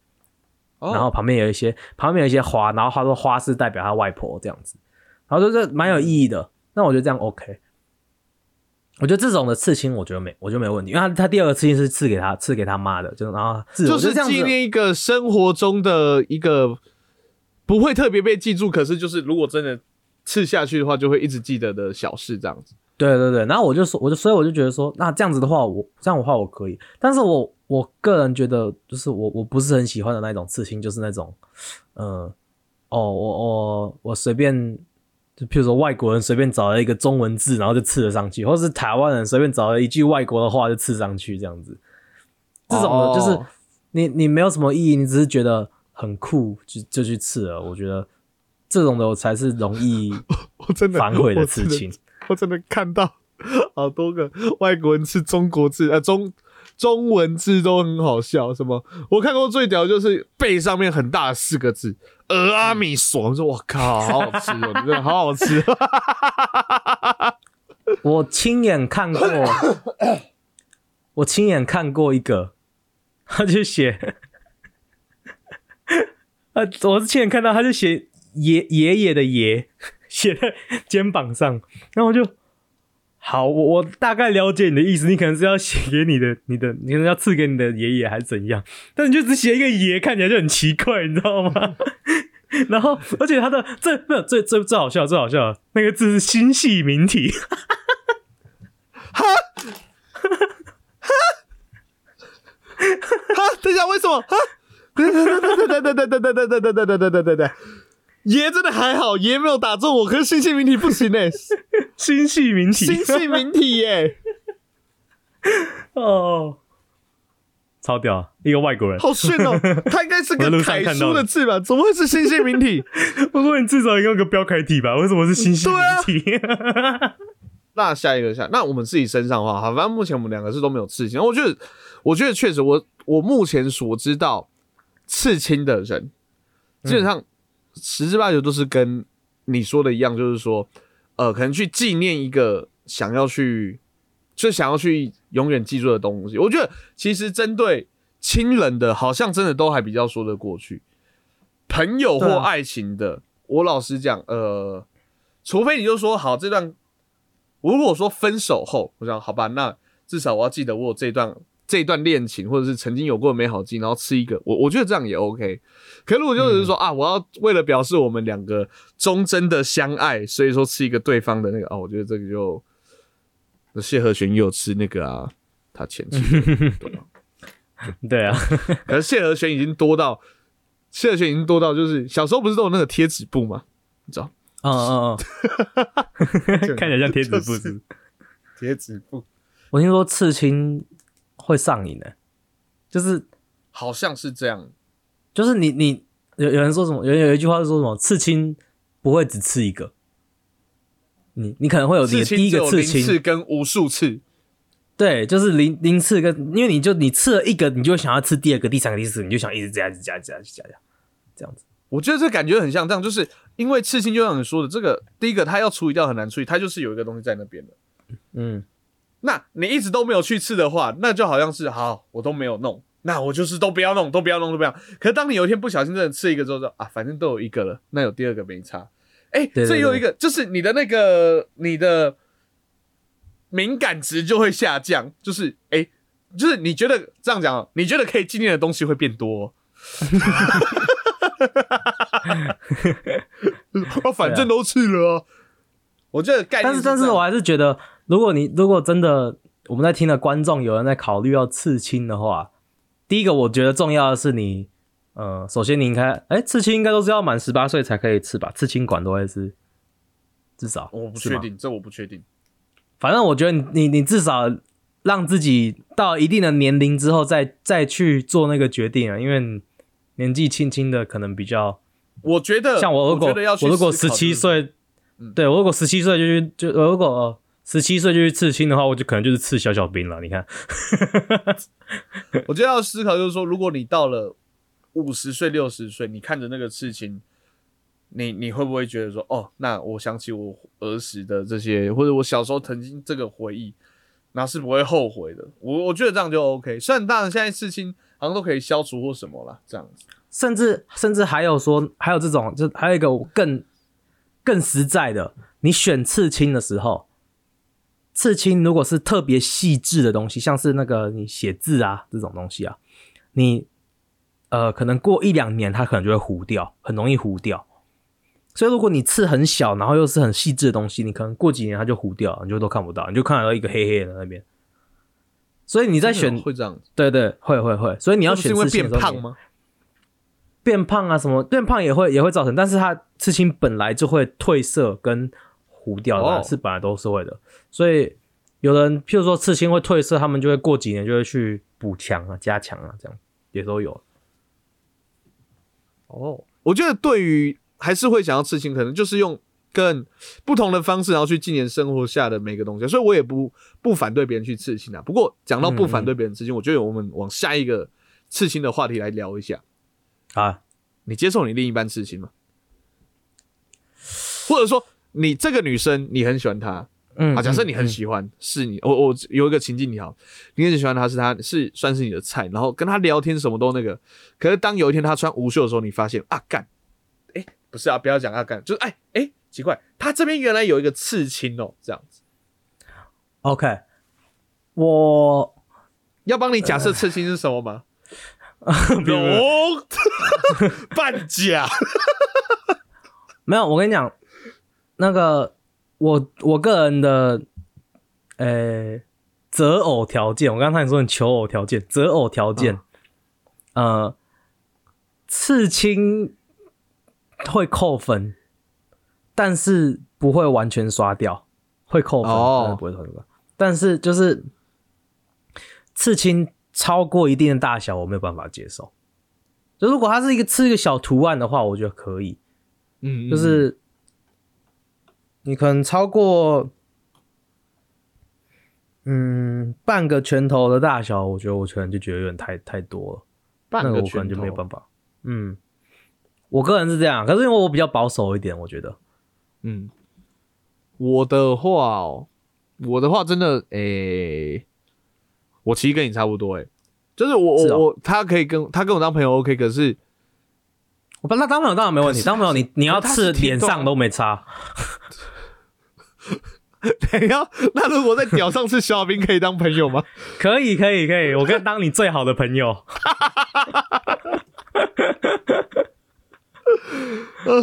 [0.77, 0.91] 哦。
[0.93, 4.77] 然后旁边有一些旁边有一些花，然后他说花是代表他外婆这样子，
[5.33, 6.49] 然后就是蛮有意义的。
[6.75, 7.59] 那我觉得这样 OK。
[8.99, 16.77] 我觉得这种的刺青，我觉得没，我觉得没问题，因为他他第二个刺青是刺给他刺给他妈的，就然后刺就是纪念一个生活中的一个
[17.65, 19.79] 不会特别被记住，可是就是如果真的
[20.25, 22.75] 刺下去的话，就会一直记得的小事，这样子。
[22.95, 31.33] 对对对，然后我就说，我就所以我就觉得说，那这样子的话，我这样的话我可以，但是我我个人觉得，就是我我不是很喜欢的那种刺青，就是那种，
[31.95, 32.31] 呃，
[32.89, 34.77] 哦，我我我随便，
[35.35, 41.77] 就譬如说外国人随便找了一个中文字，然后就刺了上去，或是台湾人随便找了一句外国的话就刺上去，这样子，
[42.69, 43.45] 这种的就是哦
[43.91, 48.07] 你你没有什么意义，你只是觉得很酷，就就去刺了，我觉得
[48.67, 50.11] 这种的我才是容易
[50.57, 51.91] 我真的反悔的我真的刺青。
[52.27, 53.15] 我真的看到
[53.75, 56.31] 好多个外国人刺中国字，呃中
[56.77, 58.53] 中文字都很好笑。
[58.53, 58.83] 什么？
[59.09, 61.95] 我看过最屌的就是背上面很大的四个字
[62.29, 65.63] “俄阿米索”，我说我靠，好好吃哦，真的好好吃。
[68.03, 69.27] 我亲眼看过，
[71.15, 72.53] 我亲眼看过一个，
[73.25, 73.99] 他就写，
[76.53, 79.69] 呃，我是亲眼看到，他就写爷爷爷的爷
[80.07, 80.55] 写在
[80.87, 81.61] 肩膀上，
[81.93, 82.25] 然后我就
[83.25, 91.75] 好，我我大概了解你的意思，你可能是要写给你的你的，你可能要赐给你的爷爷还是怎样，但你就只写一个爷，看起来就很奇怪，你知道吗？
[92.67, 97.31] 然后，而且他的最没有最最最好笑，最好笑那个字是心系名体。
[98.91, 99.25] 哈，
[100.13, 100.29] 哈，
[100.99, 101.09] 哈，
[102.77, 102.85] 哈，
[103.35, 104.21] 哈等一下，为什么？
[104.21, 104.35] 哈，
[104.93, 107.49] 等等等等等等等等等等等等等等等等等，
[108.23, 111.29] 爷真的还好，爷没有打中我，可是星系名体不行哎，
[111.97, 114.17] 心系名体，星系名体耶，
[115.93, 116.57] 哦，
[117.81, 118.97] 超屌，一个外国人。
[118.97, 119.59] 好炫哦！
[119.91, 121.59] 他应该是个 楷书的字吧？
[121.59, 122.81] 怎么会是星系名体？
[123.33, 124.95] 我说你至少也用个标楷体吧？
[124.95, 126.41] 为什么是星系名体？
[127.75, 131.19] 那下一个下，那我们自己身上的话，好，反正目前我们两个是都没有刺青。
[131.19, 131.57] 我觉得，
[132.03, 134.47] 我觉得确实我，我目前所知道
[135.07, 136.09] 刺青的人，
[136.83, 137.21] 基本上
[137.75, 139.05] 十之八九都是跟
[139.45, 140.67] 你说的一样，就是说，
[141.15, 143.79] 呃，可能去纪念一个想要去，
[144.35, 146.37] 就想要去永远记住的东西。
[146.37, 147.87] 我觉得其实针对
[148.19, 150.81] 亲人的，好像真的都还比较说得过去。
[151.67, 154.85] 朋友或爱情的，我老实讲，呃，
[155.43, 156.73] 除非你就说好这段。
[157.61, 161.33] 如果说分手后，我想好吧，那至少我要记得我有这段
[161.65, 165.61] 这一段恋情，或者是曾经有过的美好记忆，然后吃一个，我我觉得这样也 OK。
[166.05, 172.61] 可如果就是说、啊，我要为了表示我们两个忠贞的相爱，所以说吃一个对方的那个哦，我觉得这个就
[173.73, 175.29] 那谢和弦也有吃那个啊，
[175.71, 176.41] 他前妻的
[176.79, 177.05] 对吧？
[178.09, 178.37] 对啊，
[178.85, 180.19] 可是谢和弦已经多到
[180.91, 183.63] 谢和弦已经多到就是小时候不是都有那个贴纸布吗？
[184.05, 184.29] 你知道
[184.61, 185.17] 嗯嗯
[186.47, 187.81] 嗯， 看起来像贴纸布。
[188.59, 189.25] 贴纸布
[189.71, 190.85] 我听说刺青
[191.43, 192.15] 会上瘾的，
[192.89, 193.25] 就是
[193.69, 194.71] 好像是这样。
[195.33, 196.05] 就是你你
[196.37, 197.05] 有有人说什么？
[197.05, 197.97] 有有一句话是说什么？
[197.97, 198.55] 刺青
[199.01, 199.91] 不会只刺一个，
[201.33, 204.19] 你你可能会有你的第一个刺青，次跟无数次，
[204.95, 210.63] 对，就是零零次跟，因为你就你刺了一个，你就会想要刺第二个、第三个、第四个，你就想一直加、一直加、一直加、一直加，
[211.35, 211.65] 这样子。
[211.89, 217.73] 我觉得这感觉很像这样，就是因为刺青，就像你说的，这个第一个它要处理掉很难处理，它就是有一个东西在那边的。
[218.33, 218.63] 嗯，
[219.25, 224.71] 那你一直都没有去吃的话，那就好像是好，我都没有弄，那我就是都不要弄，都不要弄，都不要。
[224.99, 228.89] 可是当你有一天不小心真的吃一个之后，说啊，反正都有一个了，那有第二个没差。
[229.31, 232.17] 哎、这又有一个，就是你的那个你的
[233.49, 235.87] 敏感值就会下降，就是哎、
[236.37, 239.53] 就是你觉得这样讲哦，你觉得可以纪念的东西会变多、哦。
[244.03, 245.23] 哦，反正都吃了啊。
[246.11, 249.37] 我觉得概念但是但是我还是觉得，如果你如果真的
[249.67, 252.51] 我们在听的观众有人在考虑要刺青的话，
[253.07, 254.67] 第一个我觉得重要的是你，
[255.13, 258.51] 呃，首先你应该，哎、刺青应该都是要满十八岁才可以刺吧？
[258.53, 259.55] 刺青馆都会是
[260.57, 262.21] 至少我不确定，这我不确定。
[262.99, 264.51] 反正我觉得你你你至少
[265.03, 269.61] 让自己到一定的年龄之后再再去做那个决定啊，因为
[270.15, 271.79] 年纪轻轻的可能比较
[272.21, 273.27] 我觉得，像我如果
[273.61, 274.73] 我如果十七岁，
[275.19, 280.19] 嗯对我如果十七岁就去就如果十七岁就去刺青的话，我就可能就是刺小小兵了。
[280.19, 280.45] 你看，
[282.47, 284.35] 我觉得要思考就是说，如果你到了
[284.93, 287.21] 五十岁、六十岁，你看着那个刺青，
[288.09, 293.73] 你你会不会觉得说，哦，那我想起我儿时的这些，或者我小时候曾经这个回忆，
[294.33, 295.47] 那是不会后悔的。
[295.59, 296.79] 我我觉得这样就 OK。
[296.79, 300.05] 虽然当然现在刺青好像都可以消除或什么啦，这样子。
[300.29, 303.63] 甚至甚至还有说，还有这种，就还有一个更
[304.43, 307.07] 更实在的，你选刺青的时候，
[308.13, 312.77] 刺青如果是特别细致的东西，像是那个你写字啊这种东西啊，
[313.33, 313.67] 你
[314.49, 317.65] 呃可能过一两年它可能就会糊掉，很容易糊掉。
[318.55, 324.43] 所以如果你刺很小，然后又是很细致的东西，你可能过几年它就糊掉，你就都看不到，你就看到一个黑黑的那边。
[325.65, 327.97] 所以你在选，会这样子，对对，会会会。
[327.99, 329.37] 所以你要选是因为刺青的时候你变胖吗？
[330.61, 335.31] 变胖啊，什么变胖也会也会造成，但是它刺青本来就会褪色跟
[335.83, 337.37] 糊掉是本来都是会的。
[337.69, 338.15] 所以
[338.61, 343.17] 有人譬如说刺青会褪色，他们就会过几年就会去补强啊、加强啊，这样
[343.51, 344.01] 也都有。
[346.07, 349.37] 哦，我觉得对于还是会想要刺青，可能就是用
[349.73, 350.05] 更
[350.45, 352.87] 不同的方式，然后去纪念生活下的每个东西。
[352.87, 355.01] 所以我也不不反对别人去刺青啊。
[355.01, 357.89] 不过讲到不反对别人刺青，我觉得我们往下一个
[358.29, 359.61] 刺青的话题来聊一下。
[360.35, 360.61] 啊，
[361.03, 362.29] 你接受你另一半刺青吗？
[364.47, 367.41] 或者说你这个女生你很喜欢她嗯啊？
[367.41, 370.15] 假设你很嗯喜欢，是你我我有一个情境你好，
[370.55, 373.99] 你很喜欢她，是她是算是你的菜，然后跟她聊天什么都那个。
[374.37, 376.67] 可是当有一天她穿无袖的时候，你发现啊干，
[377.35, 382.21] 哎、不是啊，不要讲啊干，就是哎哎、奇怪，她这边原来有一个刺青哦，这样子。
[383.41, 383.79] OK，
[384.73, 385.63] 我
[386.23, 387.83] 要帮你假设刺青是什么吗？
[388.65, 389.85] 哦，
[390.95, 391.67] 半假。
[393.45, 394.11] 没有，我跟你讲，
[395.03, 395.53] 那个
[395.97, 397.41] 我我个人的
[398.37, 399.01] 呃
[399.51, 402.79] 择偶条件，我刚才你说你求偶条件，择偶条件，
[403.73, 404.15] 呃，
[405.27, 406.33] 刺青
[407.49, 408.33] 会扣分，
[409.35, 411.47] 但是不会完全刷掉，
[411.83, 413.25] 会扣分，哦但是不会扣分。
[413.57, 414.45] 但是就是
[415.93, 418.93] 刺青超过一定的大小，我没有办法接受。
[419.77, 422.37] 就如果它是一个刺一个小图案的话，我觉得可以。
[423.01, 423.77] 嗯，就是
[425.43, 426.69] 你可能超过
[429.05, 433.23] 嗯半个拳头的大小，我觉得我可能就觉得有点太太多了，
[433.69, 434.87] 半个那个我可能就没有办法。
[435.23, 435.57] 嗯，
[436.49, 438.97] 我个人是这样，可是因为我比较保守一点，我觉得。
[439.61, 439.89] 嗯，
[440.97, 442.27] 我的话哦，
[442.79, 444.65] 我的话真的，诶、
[445.63, 446.67] 我其实跟你差不多、诶，
[447.15, 449.97] 就是我我我他可以跟他跟我当朋友 OK，可是
[451.21, 454.45] 我把他当朋友当然没问题，当朋友你你要可是他是刺脸上都没差，
[457.11, 460.03] 等一下，那如果在屌上是小兵，可以当朋友吗？
[460.37, 462.83] 可以可以可以，我跟当你最好的朋友
[467.45, 467.53] 那。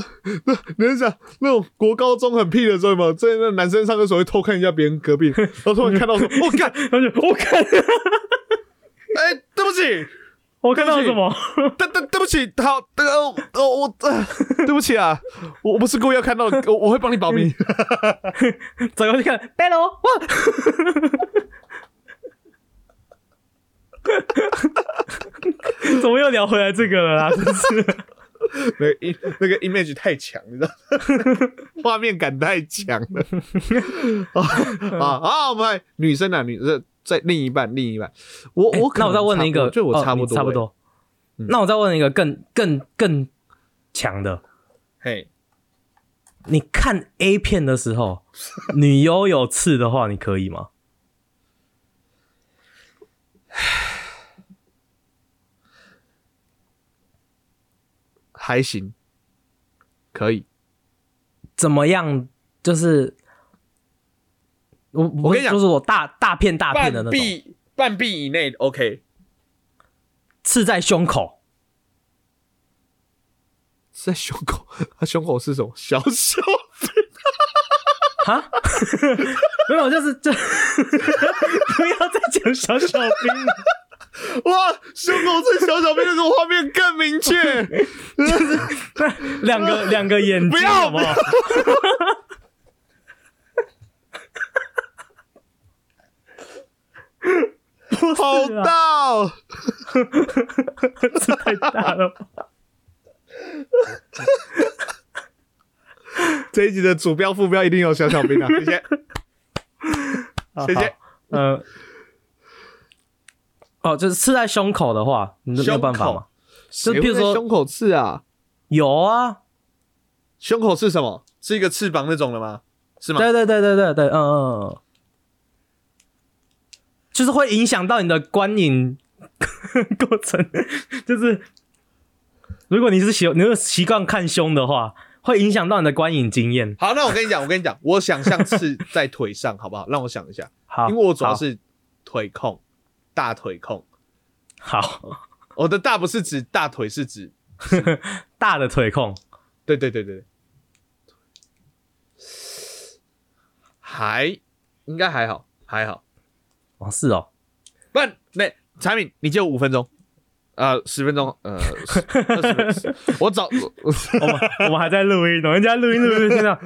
[0.79, 3.12] 你是想那种国高中很屁的时候吗？
[3.12, 10.07] 在那男生上厕所会偷看一下别人隔壁，然后突然看到说，我、干，他就我看哎、对不起，
[10.61, 11.35] 我看到什么？
[11.79, 14.25] 对对对不起，好，那个哦哦我、呃，
[14.66, 15.18] 对不起啊，
[15.62, 17.51] 我我不是故意要看到，我我会帮你保密。
[18.94, 19.99] 走过去看，battle 哇！
[26.01, 27.31] 怎么又聊回来这个了啦？
[27.31, 27.87] 真是。
[28.79, 30.73] 那个 im 那个 image 太强，你知道吗，
[31.85, 33.25] 画面感太强了。
[34.99, 35.51] 啊啊！
[35.51, 38.12] 我们来女生啊，女生在另一半，另一半，
[38.55, 40.53] 我我那我再问你一个，就我哦差不多、你差不。
[40.53, 40.75] 多。
[41.37, 43.29] 那我再问你一个更更更
[43.92, 44.42] 强的，
[45.01, 45.29] 嘿，
[46.46, 48.25] 你看 A 片的时候，
[48.77, 50.68] 女优有刺的话，你可以吗？
[58.33, 58.94] 还行，
[60.12, 60.44] 可以。
[61.57, 62.29] 怎么样？
[62.62, 63.16] 就是
[64.92, 69.03] 我我我跟你讲就是我大大片大片的那种，半臂半臂以内 OK，
[70.42, 71.40] 刺在胸口，
[73.92, 74.66] 是在胸口，
[74.98, 75.72] 他胸口是什么？
[75.76, 76.42] 小小
[78.26, 78.50] 哈，
[79.70, 80.38] 没有，就是就不
[81.87, 83.55] 要再讲小小兵了。
[84.44, 87.64] 哇，胸口是小小兵，那个画面更明确。
[88.18, 88.59] 就是
[89.42, 91.14] 两个两个眼睛，不要好不好？
[98.16, 98.72] 好大
[99.10, 99.30] 哦！
[101.20, 102.26] 这太大了吧？
[106.52, 108.48] 这一集的主标副标一定有小小兵啊！
[108.48, 108.82] 谢谢，
[110.66, 110.94] 谢谢。
[111.28, 111.62] 呃，
[113.82, 116.24] 哦，就是刺在胸口的话，你没有办法吗？
[116.70, 118.22] 就谁会譬如说胸口刺啊，
[118.68, 119.38] 有啊，
[120.38, 121.24] 胸口刺什么？
[121.40, 122.62] 是一个翅膀那种的吗？
[123.00, 123.18] 是吗？
[123.20, 124.76] 对对对对对对，嗯嗯嗯，
[127.20, 128.96] 就是会影响到你的观影
[130.09, 130.42] 过程，
[131.04, 131.42] 就是
[132.68, 136.74] 如果你是习你是习惯看胸的话，会影响到你的观影经验。
[136.78, 139.87] 好，那我跟你讲，我跟你讲，我想象是在腿上，好不好？
[139.90, 141.59] 让我想一下，好，因为我主要是
[142.06, 142.59] 腿控，
[143.12, 143.85] 大腿控。
[144.59, 145.18] 好
[145.56, 147.30] 我的大不是指大腿，是指
[148.38, 149.14] 大的腿控，
[149.66, 150.24] 对对对对对，
[153.78, 154.40] 还
[154.87, 156.02] 应该还好，还好。
[156.81, 157.29] 哦是哦，
[157.93, 159.88] 不然那产品你就五分钟，
[160.55, 166.59] 呃，十分钟，呃，十二十分，我找我们我们还在录音，人家录音录音听到，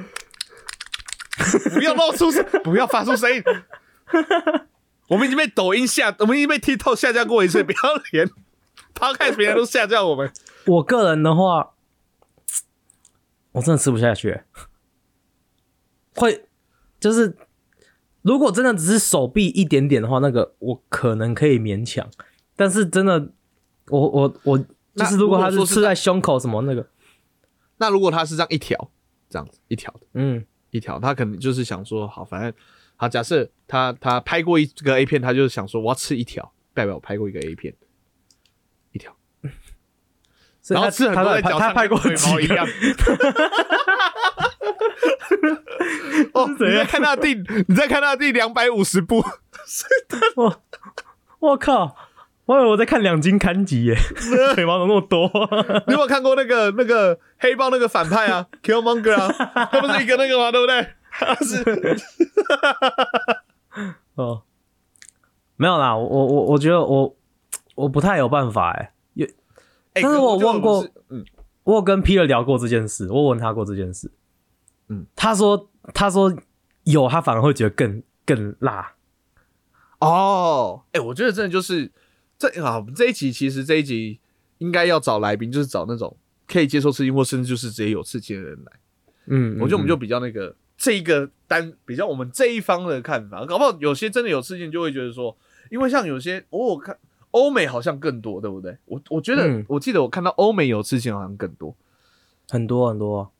[1.73, 3.43] 不要露出声，不要发出声音。
[5.09, 7.79] 我们已经被抖音下，我们已经被 TikTok 下架过一次，不要
[8.11, 8.29] 连
[8.95, 10.31] Podcast 别人都下架我们。
[10.65, 11.73] 我个人的话，
[13.51, 14.41] 我真的吃不下去，
[16.15, 16.45] 会
[16.99, 17.37] 就是
[18.25, 22.09] 如果真的只是手臂一点点的话，那个我可能可以勉强，
[22.55, 23.29] 但是真的，
[23.89, 24.57] 我我我
[24.95, 26.89] 就是如果他是刺在胸口什么那个，
[27.77, 28.89] 那如果他是这样一条，
[29.29, 32.51] 这样子一条的嗯，一条，他可能就是想说，好，反正
[32.95, 37.75] 好，假设他他拍过一个 A 片，他就是想说我要吃一条，代表我拍过一个 A 片，
[38.91, 39.15] 一条，
[40.69, 42.71] 然后吃很多在他他脚上拍过几样个？。
[46.33, 47.33] 哦，你在看他的第，
[47.67, 49.23] 你在看他的第两百五十部，
[50.35, 50.61] 我
[51.39, 51.95] 我靠！
[52.45, 53.95] 我以为我在看两金刊集耶，
[54.53, 55.27] 腿毛怎么那么多？
[55.87, 60.51] 你有没有看过那个那个黑豹那个反派啊，Killmonger 啊，他不是一个那个吗？
[60.51, 60.87] 对不对？
[61.09, 61.63] 他是
[64.13, 64.43] 哦，
[65.55, 67.15] 没有啦，我我我我觉得我
[67.73, 69.25] 我不太有办法哎，有
[69.93, 71.25] 哎但是我问过，嗯，
[71.63, 74.11] 我有跟 Peter 聊过这件事，我有问他过这件事，
[74.87, 76.33] 嗯，他说他说
[76.83, 78.93] 有，他反而会觉得更更辣，
[79.99, 81.91] 哦，哎、我觉得真的就是
[82.37, 84.19] 这啊，我们这一集其实这一集
[84.59, 86.15] 应该要找来宾，就是找那种
[86.47, 88.71] 可以接受刺激，或甚至就是直接有刺激的人来。
[89.27, 95.35] 嗯，我觉得我们就嗯比较那个这一个单比较我们这一方的看法，搞不好有些真的有刺激就会觉得说，
[95.71, 96.95] 因为像有些我有看
[97.31, 98.77] 欧美好像更多，对不对？
[98.85, 101.75] 我我觉得、嗯我记得我看到欧美有刺激好像更多。
[102.47, 103.31] 很多很多，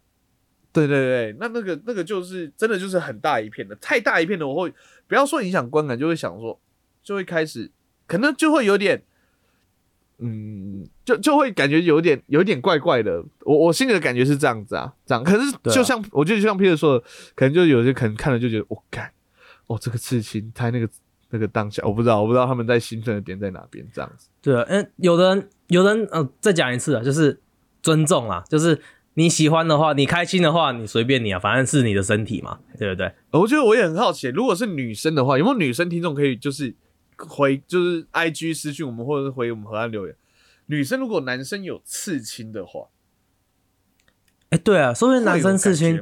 [0.76, 4.74] 对对对，那那个那个就是真的就是很大一片的，太大一片的，我会
[5.08, 6.60] 不要说影响观感，就会想说，
[7.02, 7.72] 就会开始
[8.06, 9.02] 可能就会有点，
[10.18, 13.24] 嗯，就就会感觉有点有点怪怪的。
[13.42, 15.24] 我我心里的感觉是这样子啊，这样。
[15.24, 19.10] 可是就像、我觉得就像 Peter 说的，可能就有些可能看了就觉得，我、干，
[19.68, 20.90] 哦这个刺青，他那个
[21.30, 24.28] 那个当下，我不知道，我不知道他们在兴奋的点在哪边，这样子。
[24.42, 27.40] 对啊，嗯，有的人有的人，呃，再讲一次啊，就是
[27.82, 28.80] 尊重啊，就是
[29.16, 33.12] 你喜欢的话，你开心的话，你随便你啊，反正是你的身体嘛，对不对？
[33.32, 36.76] 我觉得我也很好奇，如果是女生的话，有没有女生听众可以就是
[37.18, 40.16] 回就是 I G 私讯我们，或者是回我们河岸留言。
[40.68, 42.88] 女生如果男生有刺青的话，
[44.50, 46.02] 哎，对啊，说不定男生刺青？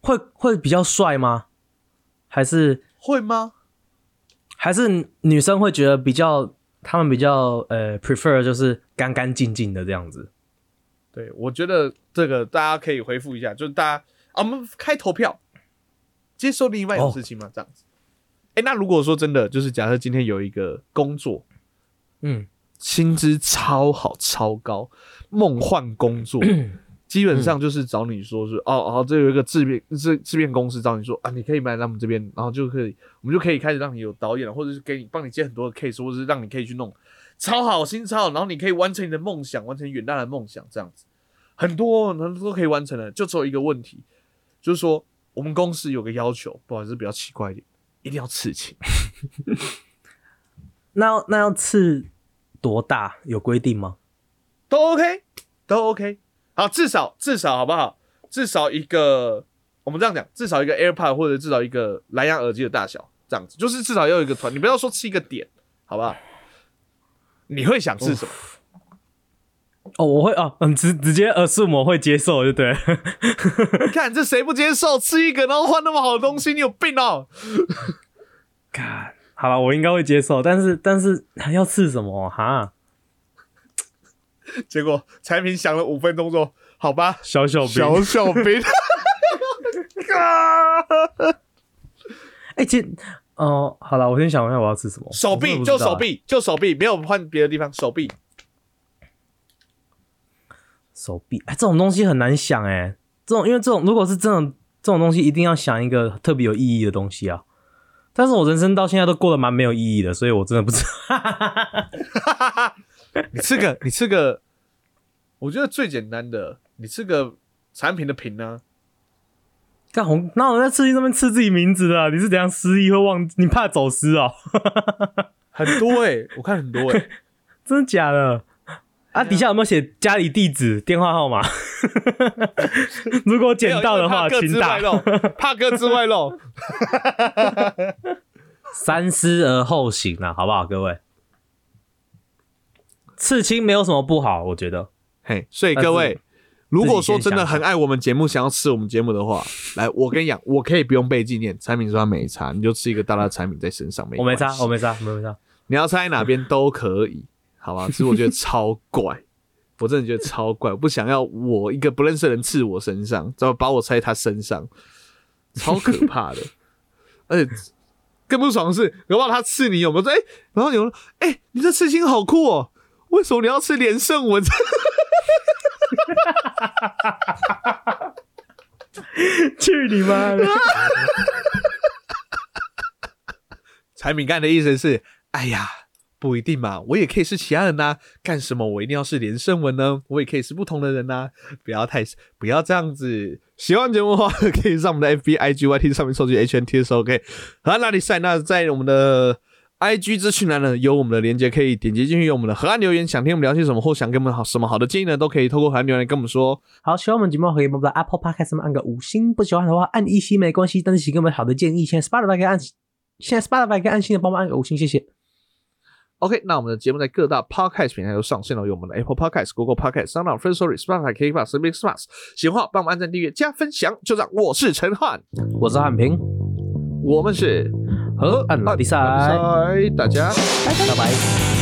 [0.00, 1.46] 会会比较帅吗？
[2.26, 3.52] 还是会吗？
[4.56, 10.32] 还是女生会觉得比较，他们比较呃 prefer 就是干干净净的这样子。
[11.12, 15.38] 对，我觉得这个大家可以回复一下，就是大家啊，我们开投票，
[16.36, 17.48] 接受另外有事情吗？
[17.54, 17.84] 这样子。
[18.54, 21.46] 哎、那如果说真的，就是假设今天有一个工作，
[22.22, 22.44] 嗯，
[22.76, 24.90] 薪资超好、超高，
[25.30, 26.42] 梦幻工作，
[27.06, 36.92] 基本上就是找你说是、哦哦，这有一个制片制制片公司找你说啊，你可以来他们这边，然后就可以，我们就可以开始让你有导演了，或者是给你帮你接很多的 case，或者是让你可以去弄
[37.38, 41.04] 超好薪超好，然后你可以完成你的梦想，完成远大的梦想，这样子
[41.60, 44.04] 很多很多都可以完成的，就只有一个问题，
[44.62, 47.66] 就是说我们公司有个要求，不好意思，比较奇怪一点，
[48.02, 48.76] 一定要刺青。
[50.94, 52.06] 那要那要刺
[52.60, 53.16] 多大？
[53.24, 53.96] 有规定吗？
[54.68, 55.24] 都 OK，
[55.66, 56.20] 都 OK。
[56.54, 57.98] 好，至少至少好不好？
[58.30, 59.44] 至少一个，
[59.82, 65.48] 我们这样讲，至少一个 AirPod 或者至少一个蓝牙耳机的大小，这样子，就是至少要有一个团，你不要说吃一个点，
[65.84, 66.14] 好不好？
[67.48, 68.32] 你会想吃什么？
[69.96, 72.74] 哦，我会哦，嗯，直直接 assume 我会接受，就对
[73.92, 74.98] 看这谁不接受？
[74.98, 77.26] 吃一个然后换那么好的东西，你有病哦！
[78.70, 82.72] 看，好了，我应该会接受，但是但是还要吃什么哈？
[84.68, 88.62] 结果产品想了五分钟说：“好吧，小小兵，小小兵。
[92.56, 92.88] 哎、其实
[93.36, 95.06] 哦、好了，我先想一下我要吃什么。
[95.12, 98.10] 手臂就手臂就手臂，没有换别的地方，手臂。
[101.08, 102.94] 手臂，哎、这种东西很难想哎、
[103.24, 104.52] 这种因为这种如果是这种
[104.82, 107.44] 这种东西，一定要想一个特别有意义的东西啊。
[108.12, 112.74] 但是我人生到现在都过得蛮没有意义的，所以我真的不知道。
[113.32, 114.42] 你吃个，你吃个，
[115.38, 117.36] 我觉得最简单的，你吃个
[117.72, 118.58] 产品的品呢？
[119.92, 123.26] 干红，那我在吃鸡上面刺自己名字的啊，你是怎样失忆会忘？
[123.36, 124.30] 你怕走失哦？
[125.50, 127.08] 很多哎、我看很多哎、
[127.64, 128.44] 真的假的？
[129.18, 131.40] 啊，底下有没有写家里地址、电话号码？
[133.26, 135.06] 如果捡到的话，请打 怕各自外。
[135.26, 136.38] 露，怕各自外露。
[138.72, 140.98] 三思而后行啊，好不好，各位？
[143.16, 144.90] 刺青没有什么不好，我觉得。
[145.22, 146.20] 嘿，所以各位，
[146.68, 149.44] 如果说真的很爱我们节目，想要吃我们节目的话，
[149.74, 155.36] 来，我跟你讲，我可以不用背纪念，产品说他没差，你就吃一个大大的产品在身上，没我没差关，系我没差，我没差。
[155.66, 157.24] 你要猜哪边都可以，
[157.68, 157.86] 好吧？
[157.88, 159.22] 其实我觉得超怪，
[159.80, 164.68] 我真的觉得超怪，我不想要我一个不认识的人刺我身上，怎么把我猜他身上，
[165.54, 166.40] 超可怕的。
[167.28, 167.50] 而且
[168.26, 170.10] 更不爽的是，搞不好他刺你有没有说？
[170.10, 170.16] 哎、
[170.54, 172.72] 然后有人说，哎、你这刺青好酷哦，
[173.10, 174.42] 为什么你要吃连胜文？
[179.58, 180.46] 去你妈的！
[183.94, 185.02] 产品干的意思是，
[185.32, 185.68] 哎呀，
[186.20, 190.02] 不一定嘛，我也可以是其他人呐、干什么我一定要是连胜文呢？
[190.08, 191.28] 我也可以是不同的人呐、
[191.64, 192.04] 不要太
[192.38, 193.40] 不要这样子。
[193.56, 194.28] 喜欢节目的话，
[194.62, 197.20] 可以上我们的 FB、IG、YT 上面搜集 HNTSOK。
[197.62, 199.40] 河岸拉力赛，那在我们的
[199.80, 206.60] IG 资讯栏呢，有我们的链接，可以点击进去，有我们的河岸留言，想听我们聊些什么，或想给我们好什么好的建议呢，都可以透过河岸留言跟我们说。
[206.82, 211.84] 好，喜欢我们节目可以帮我们在 Apple Podcast 上面按个五星，不喜欢的话按一星没关系，但是请给我们好的建议。
[211.86, 212.58] 现在 Spotify 可以按，
[213.18, 215.17] 现在 Spotify 可以按星的帮忙按个五星，谢谢。
[216.18, 222.04] OK，那我们的节目在各大 Podcast 平台都上线了，有我们的 Apple Podcast、Google Podcast、Sound、First Story、Spotify、k b o x Big Spots。
[222.36, 223.96] 喜欢的话帮我们按赞、订阅、加分享。
[224.04, 225.20] 就这样，我是陈汉，
[225.60, 226.18] 我是汉平，
[227.04, 227.70] 我们是
[228.18, 228.98] 河岸拉力赛，
[229.96, 230.30] 大家。
[230.30, 231.57] 拜拜。